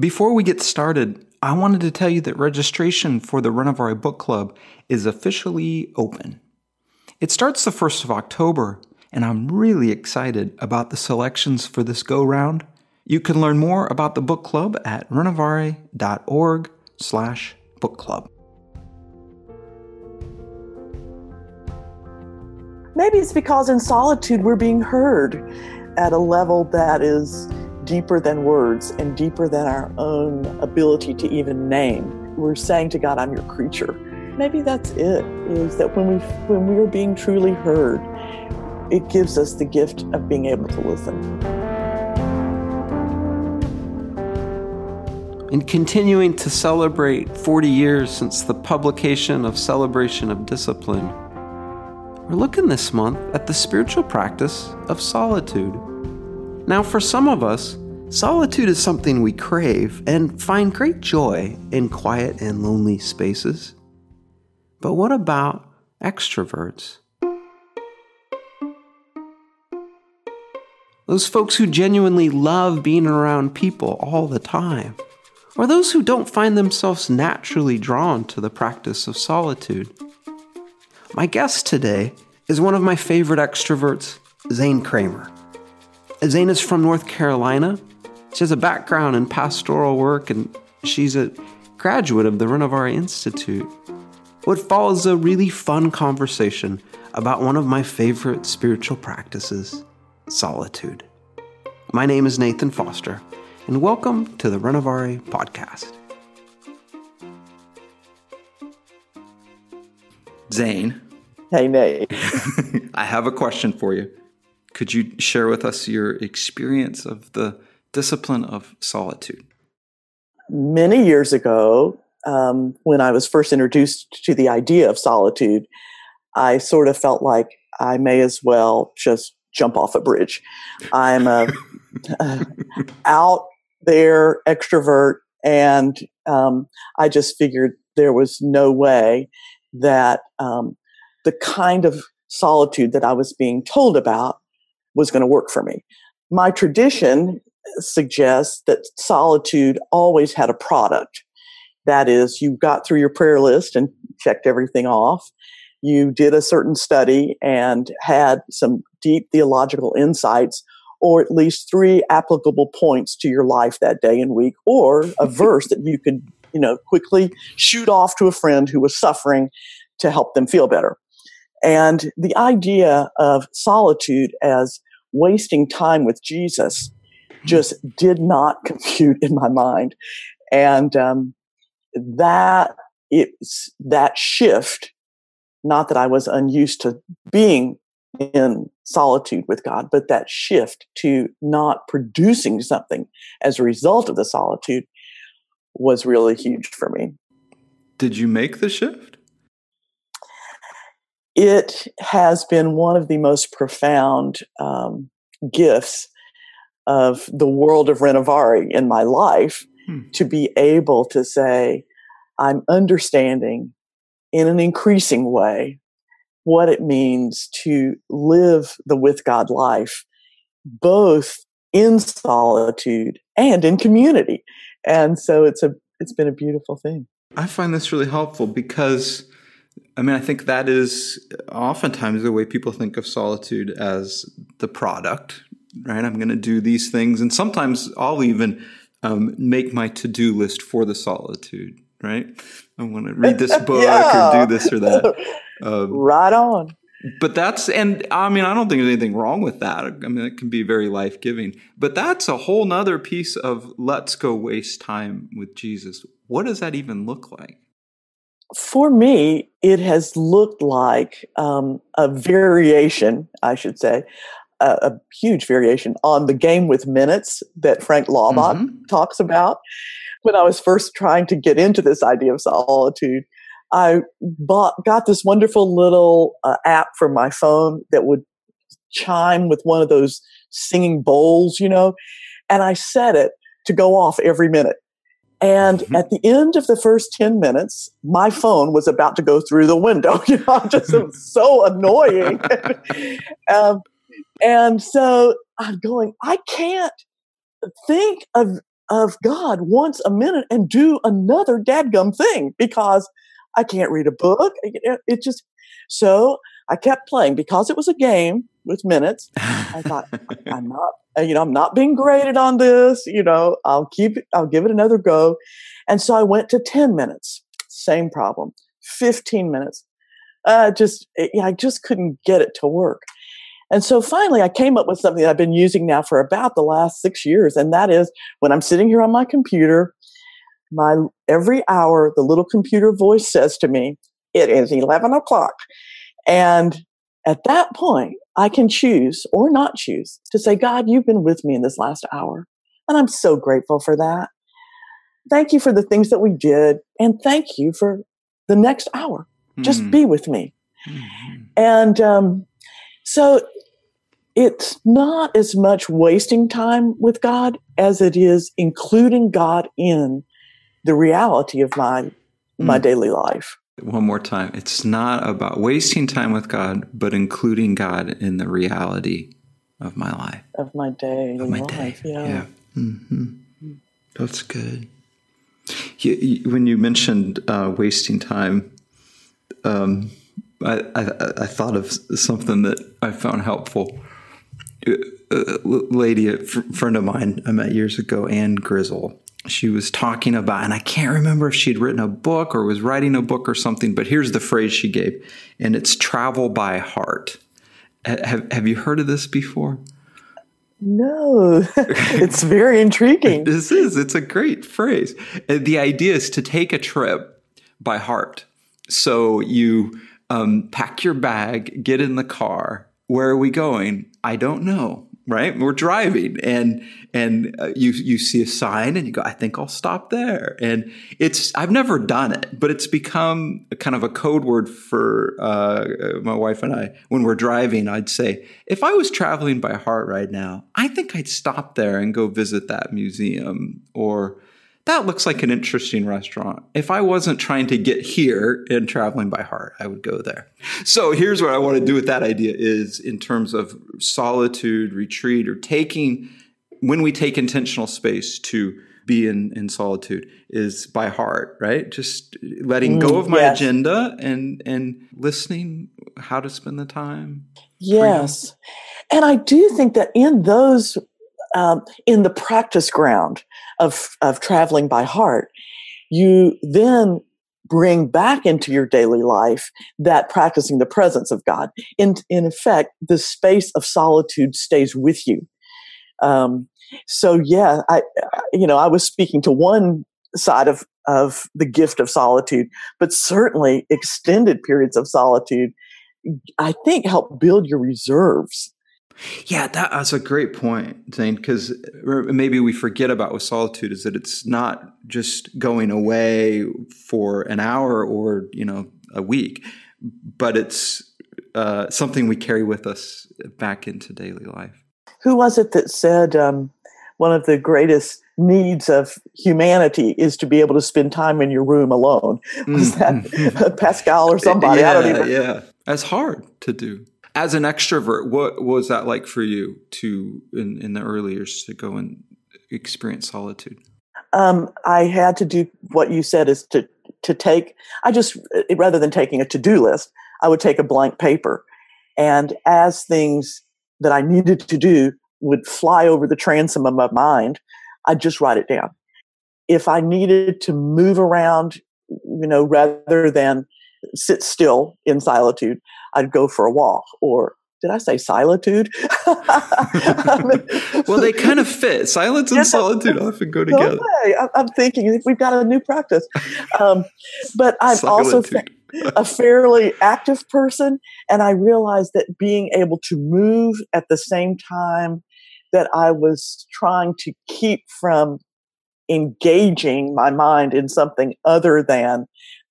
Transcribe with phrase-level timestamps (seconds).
[0.00, 4.18] Before we get started, I wanted to tell you that registration for the Renovare Book
[4.18, 4.56] Club
[4.88, 6.40] is officially open.
[7.20, 8.80] It starts the 1st of October,
[9.12, 12.66] and I'm really excited about the selections for this go round.
[13.04, 18.30] You can learn more about the book club at renovare.org slash book club.
[22.96, 25.34] Maybe it's because in solitude we're being heard
[25.98, 27.46] at a level that is
[27.84, 32.36] deeper than words and deeper than our own ability to even name.
[32.36, 33.92] We're saying to God, I'm your creature.
[34.36, 38.00] Maybe that's it, is that when we when we are being truly heard,
[38.90, 41.40] it gives us the gift of being able to listen.
[45.52, 51.08] In continuing to celebrate 40 years since the publication of Celebration of Discipline,
[52.26, 55.78] we're looking this month at the spiritual practice of solitude.
[56.66, 57.76] Now, for some of us,
[58.08, 63.74] solitude is something we crave and find great joy in quiet and lonely spaces.
[64.80, 65.68] But what about
[66.02, 66.98] extroverts?
[71.06, 74.94] Those folks who genuinely love being around people all the time.
[75.56, 79.92] Or those who don't find themselves naturally drawn to the practice of solitude.
[81.12, 82.14] My guest today
[82.48, 84.18] is one of my favorite extroverts,
[84.52, 85.30] Zane Kramer.
[86.28, 87.80] Zane is from North Carolina.
[88.32, 91.32] She has a background in pastoral work and she's a
[91.78, 93.66] graduate of the Renovare Institute.
[94.44, 96.80] What follows is a really fun conversation
[97.14, 99.84] about one of my favorite spiritual practices
[100.28, 101.02] solitude.
[101.92, 103.20] My name is Nathan Foster,
[103.66, 105.92] and welcome to the Renovare Podcast.
[110.52, 111.00] Zane.
[111.50, 112.12] Hey, Nate.
[112.94, 114.08] I have a question for you.
[114.74, 117.58] Could you share with us your experience of the
[117.92, 119.44] discipline of solitude?
[120.48, 125.66] Many years ago, um, when I was first introduced to the idea of solitude,
[126.36, 127.48] I sort of felt like
[127.80, 130.42] I may as well just jump off a bridge.
[130.92, 131.48] I'm a,
[132.20, 132.46] a
[133.04, 133.46] out
[133.82, 136.66] there extrovert, and um,
[136.98, 139.28] I just figured there was no way
[139.74, 140.76] that um,
[141.24, 144.38] the kind of solitude that I was being told about
[144.94, 145.84] was going to work for me.
[146.30, 147.40] My tradition
[147.78, 151.22] suggests that solitude always had a product.
[151.86, 153.88] That is, you got through your prayer list and
[154.20, 155.30] checked everything off.
[155.82, 160.62] You did a certain study and had some deep theological insights,
[161.00, 165.26] or at least three applicable points to your life that day and week, or a
[165.28, 166.22] verse that you could,
[166.54, 169.50] you know, quickly shoot off to a friend who was suffering
[169.98, 170.96] to help them feel better.
[171.62, 174.80] And the idea of solitude as
[175.12, 176.90] wasting time with Jesus
[177.44, 179.94] just did not compute in my mind.
[180.50, 181.34] And um,
[181.94, 182.74] that
[183.10, 184.92] it's that shift,
[185.62, 187.78] not that I was unused to being
[188.18, 193.06] in solitude with God, but that shift to not producing something
[193.42, 194.84] as a result of the solitude
[195.74, 197.14] was really huge for me.
[197.98, 199.11] Did you make the shift?
[201.34, 205.10] It has been one of the most profound um,
[205.52, 206.08] gifts
[206.86, 210.00] of the world of Renovare in my life hmm.
[210.12, 211.84] to be able to say,
[212.38, 213.72] I'm understanding
[214.32, 215.78] in an increasing way
[216.44, 220.04] what it means to live the with God life,
[220.64, 221.36] both
[221.72, 224.42] in solitude and in community.
[224.84, 227.06] And so it's a it's been a beautiful thing.
[227.36, 229.24] I find this really helpful because
[229.96, 234.24] I mean, I think that is oftentimes the way people think of solitude as
[234.58, 235.42] the product,
[235.82, 236.04] right?
[236.04, 237.20] I'm going to do these things.
[237.20, 238.64] And sometimes I'll even
[239.02, 242.26] um, make my to do list for the solitude, right?
[242.78, 244.42] I want to read this book yeah.
[244.42, 245.14] or do this or that.
[245.62, 246.76] Um, right on.
[247.20, 249.84] But that's, and I mean, I don't think there's anything wrong with that.
[249.84, 251.54] I mean, it can be very life giving.
[251.78, 256.04] But that's a whole nother piece of let's go waste time with Jesus.
[256.26, 257.61] What does that even look like?
[258.56, 264.02] For me, it has looked like um, a variation, I should say,
[264.60, 268.84] a, a, huge variation on the game with minutes that Frank Laubach mm-hmm.
[268.88, 269.58] talks about.
[270.22, 273.24] When I was first trying to get into this idea of solitude,
[273.72, 278.22] I bought, got this wonderful little uh, app for my phone that would
[278.92, 280.20] chime with one of those
[280.50, 281.94] singing bowls, you know,
[282.48, 283.32] and I set it
[283.66, 284.76] to go off every minute.
[285.42, 285.96] And mm-hmm.
[285.96, 289.66] at the end of the first 10 minutes, my phone was about to go through
[289.66, 290.22] the window.
[290.28, 292.40] You know, just it was so annoying.
[293.52, 293.82] um,
[294.42, 296.92] and so I'm going, I can't
[297.86, 298.58] think of
[298.90, 303.08] of God once a minute and do another dadgum thing because
[303.56, 304.52] I can't read a book.
[304.62, 305.44] It, it just
[305.88, 306.38] so
[306.68, 309.30] I kept playing because it was a game with minutes.
[309.36, 310.08] I thought
[310.46, 313.02] I'm not, you know, I'm not being graded on this.
[313.06, 315.36] You know, I'll keep, I'll give it another go.
[315.88, 317.42] And so I went to 10 minutes.
[317.68, 318.52] Same problem.
[318.82, 319.84] 15 minutes.
[320.44, 323.02] Uh, just, it, I just couldn't get it to work.
[323.72, 326.54] And so finally, I came up with something that I've been using now for about
[326.54, 329.94] the last six years, and that is when I'm sitting here on my computer,
[330.70, 333.96] my every hour the little computer voice says to me,
[334.34, 335.54] "It is eleven o'clock,"
[336.26, 336.84] and
[337.26, 341.44] at that point, I can choose or not choose to say, "God, you've been with
[341.44, 342.46] me in this last hour,
[342.88, 344.30] and I'm so grateful for that.
[345.30, 348.00] Thank you for the things that we did, and thank you for
[348.48, 349.26] the next hour.
[349.52, 349.62] Mm-hmm.
[349.62, 350.54] Just be with me."
[350.88, 351.42] Mm-hmm.
[351.56, 352.46] And um,
[353.04, 353.40] so
[354.34, 360.24] it's not as much wasting time with God as it is including God in
[360.84, 362.10] the reality of my
[362.58, 362.82] my mm.
[362.82, 363.58] daily life.
[363.80, 364.50] One more time.
[364.54, 369.34] It's not about wasting time with God, but including God in the reality
[369.80, 370.42] of my life.
[370.56, 371.36] Of my day.
[371.38, 372.02] Of my life.
[372.02, 372.10] day.
[372.10, 372.26] Yeah.
[372.26, 372.46] yeah.
[372.76, 373.72] Mm-hmm.
[374.18, 374.88] That's good.
[375.98, 378.70] You, you, when you mentioned uh, wasting time,
[379.64, 380.10] um,
[380.64, 383.98] I, I, I, thought of something that I found helpful
[385.32, 389.18] a lady, a friend of mine I met years ago, Anne Grizzle.
[389.46, 392.80] She was talking about, and I can't remember if she'd written a book or was
[392.80, 395.24] writing a book or something, but here's the phrase she gave,
[395.58, 397.38] and it's travel by heart.
[398.04, 399.78] Have, have you heard of this before?
[400.80, 403.44] No, it's very intriguing.
[403.44, 405.14] this is, it's a great phrase.
[405.48, 407.40] The idea is to take a trip
[407.80, 408.44] by heart.
[408.88, 412.88] So you um, pack your bag, get in the car.
[413.06, 414.06] Where are we going?
[414.24, 415.56] I don't know, right?
[415.58, 416.82] We're driving and
[417.14, 420.56] and uh, you you see a sign and you go, I think I'll stop there.
[420.60, 425.36] And it's I've never done it, but it's become kind of a code word for
[425.38, 425.86] uh,
[426.22, 426.96] my wife and I.
[427.08, 431.14] When we're driving, I'd say, if I was traveling by heart right now, I think
[431.14, 434.40] I'd stop there and go visit that museum or
[434.84, 436.64] that looks like an interesting restaurant.
[436.74, 440.48] If I wasn't trying to get here and traveling by heart, I would go there.
[440.84, 444.92] So here's what I want to do with that idea is in terms of solitude,
[444.92, 446.30] retreat, or taking,
[446.80, 448.76] when we take intentional space to
[449.06, 451.90] be in, in solitude is by heart, right?
[451.90, 453.60] Just letting go mm, of my yes.
[453.60, 455.88] agenda and and listening
[456.18, 457.46] how to spend the time.
[457.78, 458.54] Yes.
[459.12, 460.98] And I do think that in those
[461.54, 463.44] um, in the practice ground
[463.78, 465.48] of, of traveling by heart,
[466.10, 467.20] you then
[467.64, 471.70] bring back into your daily life that practicing the presence of God.
[471.96, 475.46] In, in effect, the space of solitude stays with you.
[476.22, 476.68] Um,
[477.06, 478.02] so yeah, I,
[478.52, 480.04] you know, I was speaking to one
[480.36, 482.66] side of, of the gift of solitude,
[483.00, 485.72] but certainly extended periods of solitude,
[486.58, 488.74] I think help build your reserves
[489.46, 491.72] yeah, that's a great point, Zane, because
[492.02, 496.64] maybe we forget about with solitude is that it's not just going away
[497.08, 499.64] for an hour or, you know, a week,
[500.36, 501.02] but it's
[501.54, 503.26] uh, something we carry with us
[503.58, 504.84] back into daily life.
[505.22, 506.70] Who was it that said um,
[507.18, 511.50] one of the greatest needs of humanity is to be able to spend time in
[511.50, 512.40] your room alone?
[512.66, 513.58] Was mm-hmm.
[513.58, 514.80] that Pascal or somebody?
[514.80, 515.30] Yeah, I don't even.
[515.30, 520.42] Yeah, that's hard to do as an extrovert, what was that like for you to
[520.52, 522.22] in, in the early years to go and
[522.70, 523.78] experience solitude?
[524.32, 526.88] Um, I had to do what you said is to
[527.22, 527.74] to take.
[528.04, 530.10] I just eh, rather than taking a to do list,
[530.42, 531.64] I would take a blank paper,
[532.16, 533.62] and as things
[534.00, 537.60] that I needed to do would fly over the transom of my mind,
[538.06, 538.90] I'd just write it down.
[539.68, 543.66] If I needed to move around, you know, rather than
[544.14, 545.78] sit still in solitude,
[546.14, 548.90] I'd go for a walk or did I say solitude?
[549.26, 552.08] well, they kind of fit.
[552.08, 553.96] Silence and yeah, solitude often go together.
[553.96, 556.26] No I'm thinking we've got a new practice.
[556.78, 557.04] Um,
[557.56, 558.34] but I'm solitude.
[558.34, 564.16] also a fairly active person, and I realized that being able to move at the
[564.16, 565.24] same time
[565.72, 568.38] that I was trying to keep from
[569.10, 572.26] engaging my mind in something other than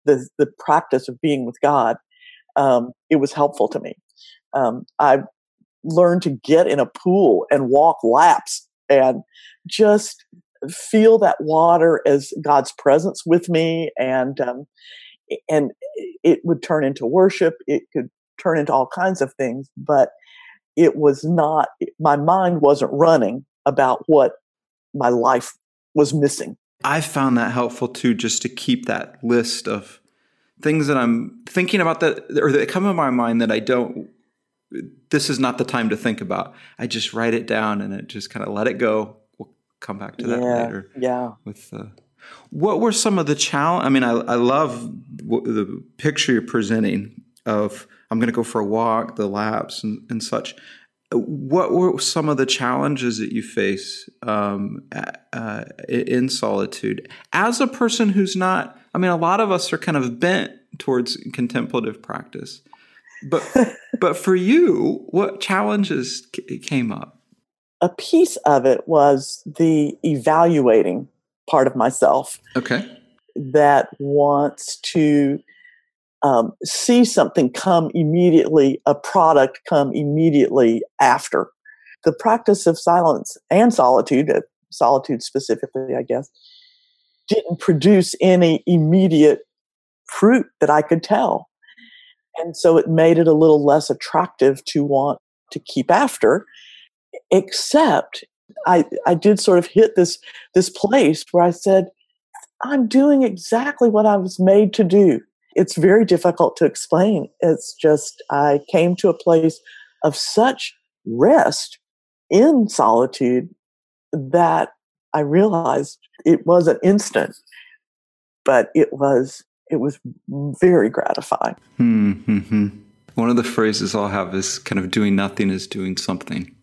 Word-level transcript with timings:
the, 0.05 0.27
the 0.37 0.47
practice 0.59 1.07
of 1.07 1.19
being 1.21 1.45
with 1.45 1.55
God 1.61 1.97
um, 2.55 2.91
it 3.09 3.17
was 3.17 3.33
helpful 3.33 3.67
to 3.69 3.79
me. 3.79 3.95
Um, 4.53 4.85
I 4.99 5.19
learned 5.83 6.21
to 6.23 6.37
get 6.43 6.67
in 6.67 6.79
a 6.79 6.85
pool 6.85 7.45
and 7.49 7.69
walk 7.69 7.97
laps 8.03 8.67
and 8.89 9.23
just 9.67 10.25
feel 10.69 11.17
that 11.19 11.37
water 11.39 12.01
as 12.05 12.33
God's 12.41 12.73
presence 12.77 13.23
with 13.25 13.49
me, 13.49 13.91
and 13.97 14.39
um, 14.39 14.65
and 15.49 15.71
it 16.23 16.39
would 16.43 16.61
turn 16.61 16.83
into 16.83 17.05
worship. 17.05 17.55
It 17.67 17.83
could 17.93 18.09
turn 18.41 18.57
into 18.57 18.73
all 18.73 18.87
kinds 18.87 19.21
of 19.21 19.33
things, 19.35 19.69
but 19.77 20.09
it 20.75 20.95
was 20.95 21.23
not. 21.23 21.69
My 21.99 22.15
mind 22.15 22.61
wasn't 22.61 22.91
running 22.93 23.45
about 23.65 24.03
what 24.07 24.33
my 24.93 25.09
life 25.09 25.53
was 25.95 26.13
missing. 26.13 26.57
I 26.83 27.01
found 27.01 27.37
that 27.37 27.51
helpful 27.51 27.87
too, 27.87 28.13
just 28.13 28.41
to 28.43 28.49
keep 28.49 28.85
that 28.85 29.23
list 29.23 29.67
of 29.67 29.99
things 30.61 30.87
that 30.87 30.97
I'm 30.97 31.41
thinking 31.47 31.81
about 31.81 31.99
that 32.01 32.25
or 32.39 32.51
that 32.51 32.69
come 32.69 32.85
in 32.85 32.95
my 32.95 33.09
mind 33.09 33.41
that 33.41 33.51
I 33.51 33.59
don't. 33.59 34.09
This 35.09 35.29
is 35.29 35.39
not 35.39 35.57
the 35.57 35.65
time 35.65 35.89
to 35.89 35.97
think 35.97 36.21
about. 36.21 36.53
I 36.79 36.87
just 36.87 37.13
write 37.13 37.33
it 37.33 37.45
down 37.45 37.81
and 37.81 37.93
it 37.93 38.07
just 38.07 38.29
kind 38.29 38.45
of 38.45 38.53
let 38.53 38.67
it 38.67 38.77
go. 38.77 39.17
We'll 39.37 39.49
come 39.81 39.97
back 39.97 40.17
to 40.17 40.27
that 40.27 40.41
yeah, 40.41 40.63
later. 40.63 40.91
Yeah. 40.97 41.31
With 41.43 41.73
uh, 41.73 41.85
what 42.49 42.79
were 42.79 42.93
some 42.93 43.19
of 43.19 43.25
the 43.25 43.35
challenge? 43.35 43.85
I 43.85 43.89
mean, 43.89 44.03
I, 44.03 44.11
I 44.11 44.35
love 44.35 44.91
the 45.17 45.83
picture 45.97 46.31
you're 46.31 46.41
presenting 46.41 47.21
of 47.45 47.87
I'm 48.09 48.19
going 48.19 48.27
to 48.27 48.33
go 48.33 48.43
for 48.43 48.61
a 48.61 48.65
walk, 48.65 49.15
the 49.15 49.27
laps, 49.27 49.83
and, 49.83 50.05
and 50.09 50.23
such 50.23 50.55
what 51.13 51.71
were 51.73 51.99
some 51.99 52.29
of 52.29 52.37
the 52.37 52.45
challenges 52.45 53.17
that 53.17 53.33
you 53.33 53.43
face 53.43 54.09
um, 54.23 54.83
uh, 55.33 55.65
in 55.89 56.29
solitude 56.29 57.09
as 57.33 57.59
a 57.59 57.67
person 57.67 58.09
who's 58.09 58.35
not 58.35 58.79
i 58.93 58.97
mean 58.97 59.11
a 59.11 59.17
lot 59.17 59.39
of 59.39 59.51
us 59.51 59.73
are 59.73 59.77
kind 59.77 59.97
of 59.97 60.19
bent 60.19 60.51
towards 60.77 61.17
contemplative 61.33 62.01
practice 62.01 62.61
but 63.23 63.43
but 63.99 64.17
for 64.17 64.35
you 64.35 65.03
what 65.07 65.39
challenges 65.39 66.27
c- 66.35 66.59
came 66.59 66.91
up? 66.91 67.17
A 67.81 67.89
piece 67.89 68.35
of 68.37 68.65
it 68.65 68.87
was 68.87 69.41
the 69.45 69.97
evaluating 70.03 71.07
part 71.49 71.67
of 71.67 71.75
myself 71.75 72.39
okay. 72.55 72.85
that 73.35 73.89
wants 73.99 74.77
to 74.77 75.39
um, 76.23 76.53
see 76.63 77.03
something 77.03 77.51
come 77.51 77.89
immediately, 77.93 78.81
a 78.85 78.95
product 78.95 79.61
come 79.67 79.91
immediately 79.93 80.83
after. 80.99 81.49
The 82.03 82.13
practice 82.13 82.67
of 82.67 82.79
silence 82.79 83.37
and 83.49 83.73
solitude, 83.73 84.29
uh, 84.29 84.41
solitude 84.71 85.23
specifically, 85.23 85.95
I 85.97 86.03
guess, 86.03 86.29
didn't 87.27 87.59
produce 87.59 88.15
any 88.21 88.63
immediate 88.67 89.41
fruit 90.09 90.47
that 90.59 90.69
I 90.69 90.81
could 90.81 91.03
tell. 91.03 91.49
And 92.37 92.55
so 92.55 92.77
it 92.77 92.87
made 92.87 93.17
it 93.17 93.27
a 93.27 93.33
little 93.33 93.63
less 93.63 93.89
attractive 93.89 94.63
to 94.65 94.83
want 94.83 95.19
to 95.51 95.59
keep 95.59 95.91
after, 95.91 96.45
except 97.29 98.23
I, 98.65 98.85
I 99.05 99.13
did 99.15 99.39
sort 99.39 99.57
of 99.59 99.67
hit 99.67 99.95
this, 99.95 100.17
this 100.53 100.69
place 100.69 101.25
where 101.31 101.43
I 101.43 101.51
said, 101.51 101.87
I'm 102.63 102.87
doing 102.87 103.23
exactly 103.23 103.89
what 103.89 104.05
I 104.05 104.17
was 104.17 104.39
made 104.39 104.73
to 104.75 104.83
do 104.83 105.21
it's 105.55 105.75
very 105.75 106.05
difficult 106.05 106.55
to 106.57 106.65
explain. 106.65 107.29
It's 107.41 107.73
just, 107.73 108.23
I 108.29 108.61
came 108.71 108.95
to 108.97 109.09
a 109.09 109.17
place 109.17 109.59
of 110.03 110.15
such 110.15 110.73
rest 111.05 111.79
in 112.29 112.67
solitude 112.69 113.49
that 114.13 114.69
I 115.13 115.19
realized 115.19 115.99
it 116.25 116.45
was 116.45 116.67
an 116.67 116.79
instant, 116.83 117.35
but 118.45 118.69
it 118.73 118.93
was 118.93 119.43
it 119.69 119.79
was 119.79 119.99
very 120.59 120.89
gratifying. 120.89 121.55
Mm-hmm. 121.79 122.67
One 123.15 123.29
of 123.29 123.37
the 123.37 123.43
phrases 123.43 123.95
I'll 123.95 124.09
have 124.09 124.35
is 124.35 124.59
kind 124.59 124.79
of 124.79 124.91
doing 124.91 125.15
nothing 125.15 125.49
is 125.49 125.65
doing 125.65 125.95
something. 125.95 126.53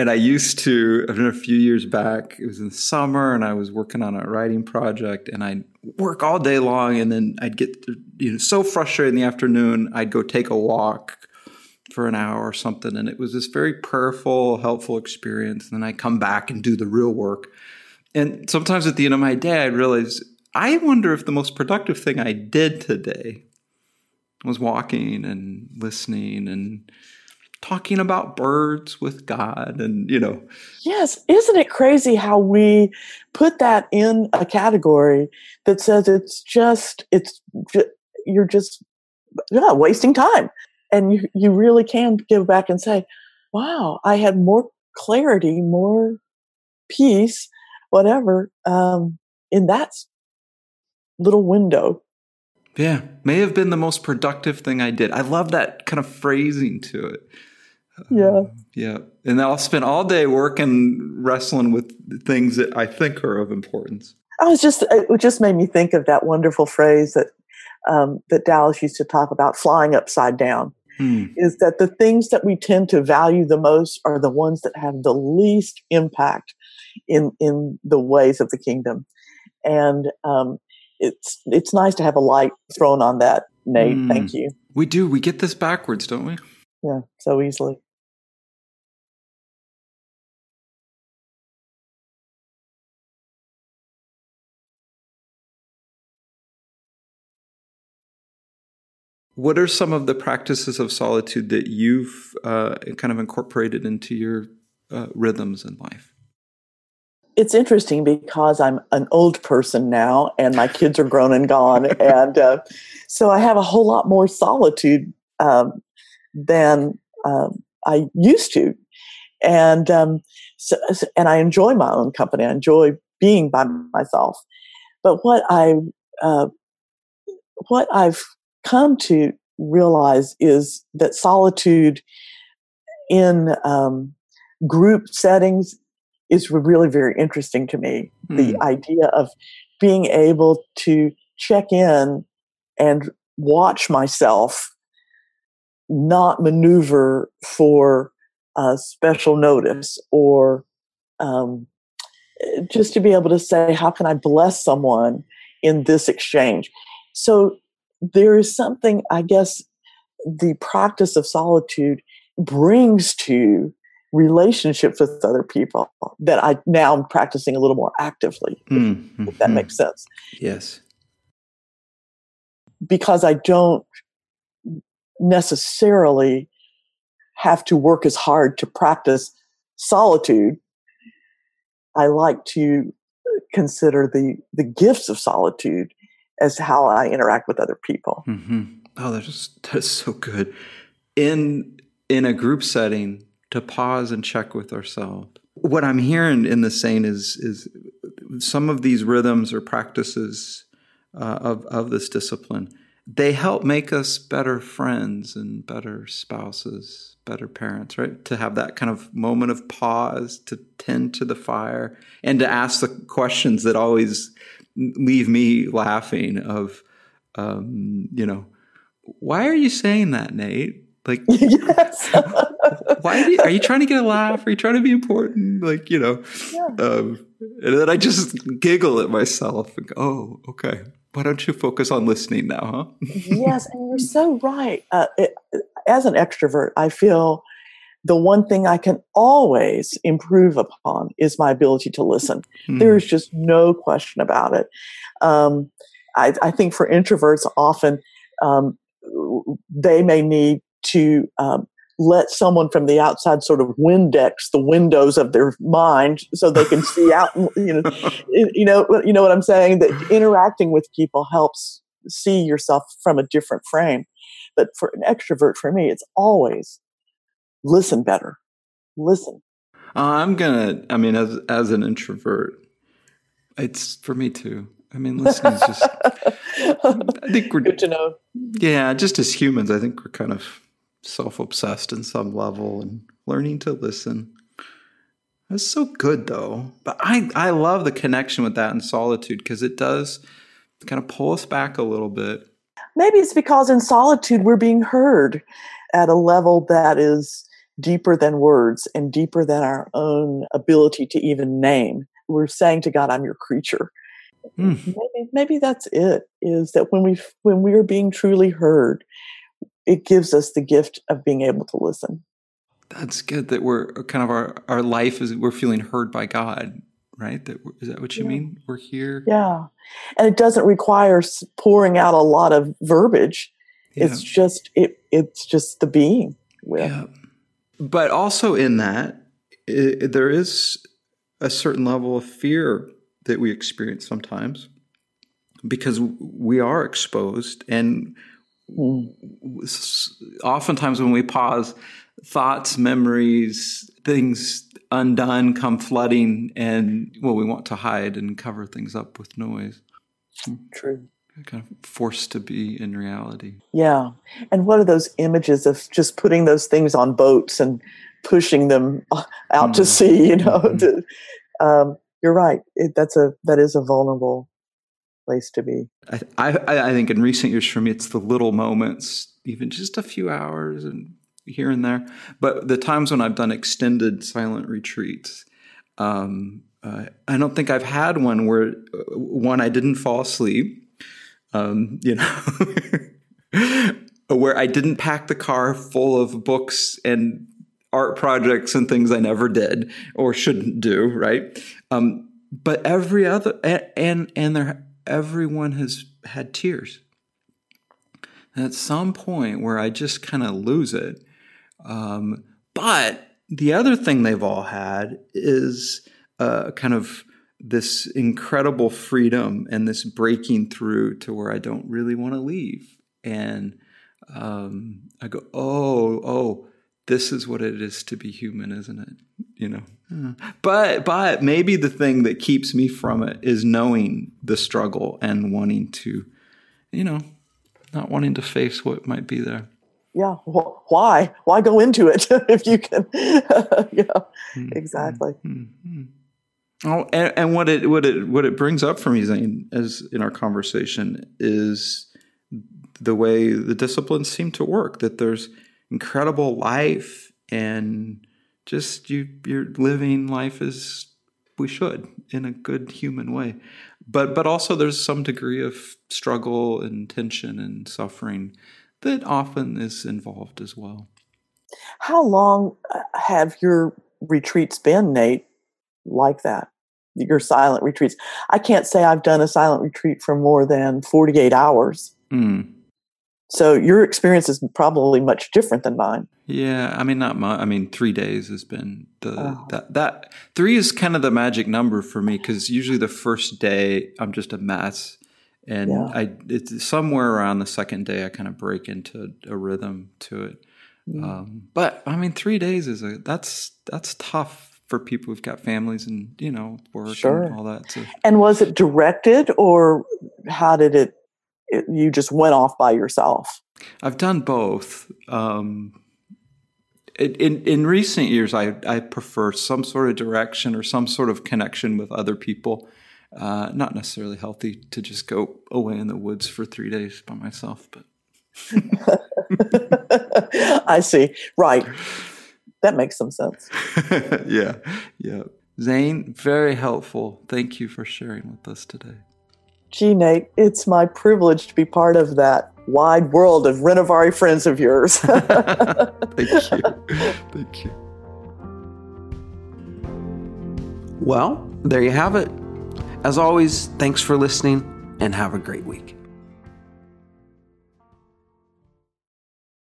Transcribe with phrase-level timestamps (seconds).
[0.00, 3.52] And I used to, a few years back, it was in the summer and I
[3.52, 5.64] was working on a writing project and I'd
[5.98, 7.84] work all day long and then I'd get
[8.16, 11.28] you know so frustrated in the afternoon, I'd go take a walk
[11.92, 12.96] for an hour or something.
[12.96, 15.70] And it was this very prayerful, helpful experience.
[15.70, 17.48] And then I come back and do the real work.
[18.14, 20.22] And sometimes at the end of my day, I'd realize,
[20.54, 23.44] I wonder if the most productive thing I did today
[24.46, 26.90] was walking and listening and
[27.62, 30.42] talking about birds with God and you know.
[30.84, 32.90] Yes isn't it crazy how we
[33.34, 35.28] put that in a category
[35.66, 37.40] that says it's just it's
[38.26, 38.82] you're just
[39.50, 40.50] yeah wasting time.
[40.92, 43.04] And you you really can give back and say
[43.52, 46.16] wow I had more clarity more
[46.88, 47.48] peace
[47.90, 49.18] whatever um
[49.50, 49.90] in that
[51.18, 52.02] little window.
[52.76, 55.12] Yeah may have been the most productive thing I did.
[55.12, 57.20] I love that kind of phrasing to it
[58.08, 58.42] yeah.
[58.74, 58.98] yeah.
[59.24, 61.92] And I'll spend all day working, wrestling with
[62.24, 64.14] things that I think are of importance.
[64.40, 67.28] I was just, it just made me think of that wonderful phrase that,
[67.88, 70.72] um, that Dallas used to talk about flying upside down.
[71.00, 71.26] Hmm.
[71.36, 74.76] Is that the things that we tend to value the most are the ones that
[74.76, 76.54] have the least impact
[77.08, 79.06] in in the ways of the kingdom,
[79.64, 80.58] and um,
[80.98, 83.44] it's it's nice to have a light thrown on that.
[83.64, 84.08] Nate, mm.
[84.08, 84.50] thank you.
[84.74, 85.08] We do.
[85.08, 86.36] We get this backwards, don't we?
[86.82, 87.78] Yeah, so easily.
[99.34, 104.14] What are some of the practices of solitude that you've uh, kind of incorporated into
[104.14, 104.46] your
[104.90, 106.12] uh, rhythms in life?
[107.36, 111.86] It's interesting because I'm an old person now and my kids are grown and gone.
[112.00, 112.58] and uh,
[113.08, 115.80] so I have a whole lot more solitude um,
[116.34, 118.74] than um, I used to.
[119.42, 120.20] And, um,
[120.58, 120.76] so,
[121.16, 122.44] and I enjoy my own company.
[122.44, 124.38] I enjoy being by myself.
[125.02, 125.76] But what I,
[126.20, 126.48] uh,
[127.68, 128.22] what I've
[128.64, 132.00] come to realize is that solitude
[133.08, 134.14] in um,
[134.66, 135.76] group settings
[136.30, 138.10] is really very interesting to me.
[138.30, 138.36] Mm.
[138.36, 138.62] The hmm.
[138.62, 139.30] idea of
[139.80, 142.24] being able to check in
[142.78, 144.74] and watch myself
[145.88, 148.12] not maneuver for
[148.56, 150.64] a special notice or
[151.18, 151.66] um,
[152.70, 155.24] just to be able to say, how can I bless someone
[155.62, 156.70] in this exchange?
[157.12, 157.56] So
[158.00, 159.62] there is something, I guess,
[160.24, 162.02] the practice of solitude
[162.38, 163.72] brings to
[164.12, 169.28] relationships with other people that I now I'm practicing a little more actively, mm-hmm.
[169.28, 170.04] if that makes sense.
[170.40, 170.80] Yes.
[172.86, 173.84] Because I don't
[175.20, 176.48] necessarily
[177.34, 179.32] have to work as hard to practice
[179.76, 180.56] solitude.
[181.96, 182.92] I like to
[183.52, 185.92] consider the, the gifts of solitude
[186.40, 188.24] as how I interact with other people.
[188.26, 188.64] Mm-hmm.
[188.96, 190.54] Oh, that's just, that's so good.
[191.16, 191.78] In
[192.08, 195.28] in a group setting, to pause and check with ourselves.
[195.54, 197.68] what I'm hearing in the saying is is
[198.38, 200.64] some of these rhythms or practices
[201.14, 202.68] uh, of of this discipline
[203.12, 208.24] they help make us better friends and better spouses, better parents, right?
[208.26, 212.48] To have that kind of moment of pause, to tend to the fire, and to
[212.48, 214.32] ask the questions that always
[214.76, 216.38] leave me laughing.
[216.38, 216.82] Of,
[217.34, 218.46] um, you know,
[219.02, 220.84] why are you saying that, Nate?
[221.06, 222.10] Like, yes.
[223.00, 224.46] why you, are you trying to get a laugh?
[224.46, 225.64] Are you trying to be important?
[225.64, 226.22] Like, you know,
[226.52, 226.84] yeah.
[226.84, 227.26] um,
[227.62, 231.90] and then I just giggle at myself and go, "Oh, okay." Why don't you focus
[231.90, 232.70] on listening now,
[233.02, 233.06] huh?
[233.26, 234.84] yes, and you're so right.
[234.92, 235.34] Uh, it,
[235.88, 237.42] as an extrovert, I feel
[238.04, 242.42] the one thing I can always improve upon is my ability to listen.
[242.68, 242.78] Mm.
[242.78, 244.68] There is just no question about it.
[245.20, 245.70] Um,
[246.16, 248.00] I, I, think for introverts, often
[248.42, 248.78] um,
[249.68, 251.66] they may need to um,
[251.98, 256.64] let someone from the outside sort of Windex the windows of their mind so they
[256.64, 257.30] can see out.
[257.54, 257.82] You know,
[258.30, 259.80] you know, you know what I'm saying.
[259.80, 264.06] That interacting with people helps see yourself from a different frame.
[264.56, 266.80] But for an extrovert, for me, it's always
[267.64, 268.38] listen better.
[268.96, 269.42] Listen.
[269.96, 270.84] Uh, I'm gonna.
[270.90, 272.54] I mean, as as an introvert,
[273.56, 274.68] it's for me too.
[274.92, 275.88] I mean, listening is just.
[276.84, 278.14] I think we're good to know.
[278.34, 280.60] Yeah, just as humans, I think we're kind of
[281.02, 284.32] self obsessed in some level and learning to listen.
[285.50, 286.70] It's so good though.
[286.84, 290.24] But I, I love the connection with that in solitude because it does
[290.86, 292.46] kind of pull us back a little bit.
[292.96, 295.42] Maybe it's because in solitude we're being heard
[295.92, 297.44] at a level that is
[297.78, 302.06] deeper than words and deeper than our own ability to even name.
[302.28, 303.90] We're saying to God, I'm your creature.
[304.58, 304.86] Mm.
[304.86, 309.04] Maybe, maybe that's it, is that when we when we are being truly heard,
[309.86, 312.22] it gives us the gift of being able to listen.
[312.88, 316.80] That's good that we're kind of our, our life is we're feeling heard by God,
[317.16, 317.44] right?
[317.44, 318.28] That is that what you yeah.
[318.28, 318.60] mean?
[318.66, 319.24] We're here.
[319.26, 319.66] Yeah.
[320.18, 321.22] And it doesn't require
[321.58, 323.52] pouring out a lot of verbiage.
[323.94, 324.06] Yeah.
[324.06, 326.90] It's just it it's just the being with.
[326.90, 327.04] Yeah.
[327.80, 329.26] But also in that
[329.66, 330.84] it, there is
[331.40, 332.90] a certain level of fear
[333.24, 334.68] that we experience sometimes
[335.66, 338.14] because we are exposed and
[340.44, 341.74] oftentimes when we pause,
[342.24, 348.94] thoughts, memories, things undone come flooding, and well, we want to hide and cover things
[348.94, 349.82] up with noise.
[350.74, 351.08] True.
[351.46, 353.54] Kind of forced to be in reality.
[353.72, 354.10] Yeah.
[354.50, 357.80] And what are those images of just putting those things on boats and
[358.24, 359.06] pushing them
[359.52, 359.74] out mm.
[359.74, 360.28] to sea?
[360.28, 360.76] You know, mm-hmm.
[360.78, 361.02] to,
[361.60, 362.60] um, you're right.
[362.76, 364.48] It, that's a that is a vulnerable
[365.26, 365.88] place to be.
[366.38, 369.96] I, I, I think in recent years for me, it's the little moments, even just
[369.96, 371.14] a few hours and
[371.46, 372.06] here and there.
[372.40, 375.44] But the times when I've done extended silent retreats,
[375.98, 380.82] um, uh, I don't think I've had one where uh, one I didn't fall asleep.
[381.52, 382.36] Um, you know,
[384.28, 387.46] where I didn't pack the car full of books and
[387.92, 391.58] art projects and things I never did or shouldn't do, right?
[391.90, 393.58] Um, but every other
[393.96, 397.00] and and there everyone has had tears.
[398.54, 401.22] And at some point where I just kind of lose it.
[401.84, 406.06] Um, but the other thing they've all had is
[406.38, 407.24] uh, kind of
[407.60, 412.96] this incredible freedom and this breaking through to where I don't really want to leave.
[413.22, 413.78] And
[414.34, 416.66] um, I go, oh, oh,
[417.06, 419.44] this is what it is to be human, isn't it?
[419.56, 419.82] You know.
[420.62, 425.52] But but maybe the thing that keeps me from it is knowing the struggle and
[425.52, 426.26] wanting to,
[426.90, 427.20] you know,
[427.92, 429.68] not wanting to face what might be there.
[430.12, 430.36] Yeah.
[430.46, 431.32] Well, why?
[431.44, 433.06] Why go into it if you can?
[433.14, 434.04] yeah.
[434.56, 434.72] Mm-hmm.
[434.72, 435.34] Exactly.
[435.44, 436.02] Mm-hmm.
[436.84, 440.02] Oh, and, and, what it what it what it brings up for me, Zane, as
[440.12, 442.06] in our conversation, is
[443.00, 445.00] the way the disciplines seem to work.
[445.00, 445.50] That there's
[445.90, 448.26] incredible life and
[448.66, 451.06] just you you're living life as
[451.58, 453.56] we should in a good human way
[454.06, 458.56] but but also there's some degree of struggle and tension and suffering
[459.02, 461.08] that often is involved as well
[461.98, 465.46] how long uh, have your retreats been nate
[466.04, 466.68] like that
[467.16, 468.14] your silent retreats
[468.50, 472.66] i can't say i've done a silent retreat for more than 48 hours mm.
[473.50, 476.28] So your experience is probably much different than mine.
[476.46, 479.66] Yeah, I mean not my I mean 3 days has been the oh.
[479.70, 483.60] that that 3 is kind of the magic number for me cuz usually the first
[483.60, 485.18] day I'm just a mess
[485.66, 486.10] and yeah.
[486.14, 490.44] I it's somewhere around the second day I kind of break into a rhythm to
[490.44, 490.66] it.
[491.08, 491.24] Mm.
[491.24, 495.60] Um, but I mean 3 days is a that's that's tough for people who've got
[495.60, 497.44] families and you know work Sure.
[497.44, 497.90] and all that.
[497.90, 500.04] So And was it directed, or
[500.48, 501.14] how did it?
[501.68, 503.62] it you just went off by yourself.
[504.02, 505.10] I've done both.
[505.28, 505.94] Um,
[507.18, 511.30] in, in in recent years, I I prefer some sort of direction or some sort
[511.30, 512.86] of connection with other people.
[513.36, 517.34] Uh, not necessarily healthy to just go away in the woods for three days by
[517.34, 518.04] myself, but
[520.86, 521.34] I see.
[521.56, 521.86] Right.
[522.82, 523.68] That makes some sense.
[524.46, 524.76] yeah,
[525.18, 525.42] yeah.
[525.80, 527.42] Zane, very helpful.
[527.48, 529.16] Thank you for sharing with us today.
[529.90, 534.66] Gee, Nate, it's my privilege to be part of that wide world of Renovare friends
[534.66, 535.16] of yours.
[535.18, 536.82] Thank you.
[537.52, 537.90] Thank you.
[541.20, 542.50] Well, there you have it.
[543.24, 546.16] As always, thanks for listening and have a great week.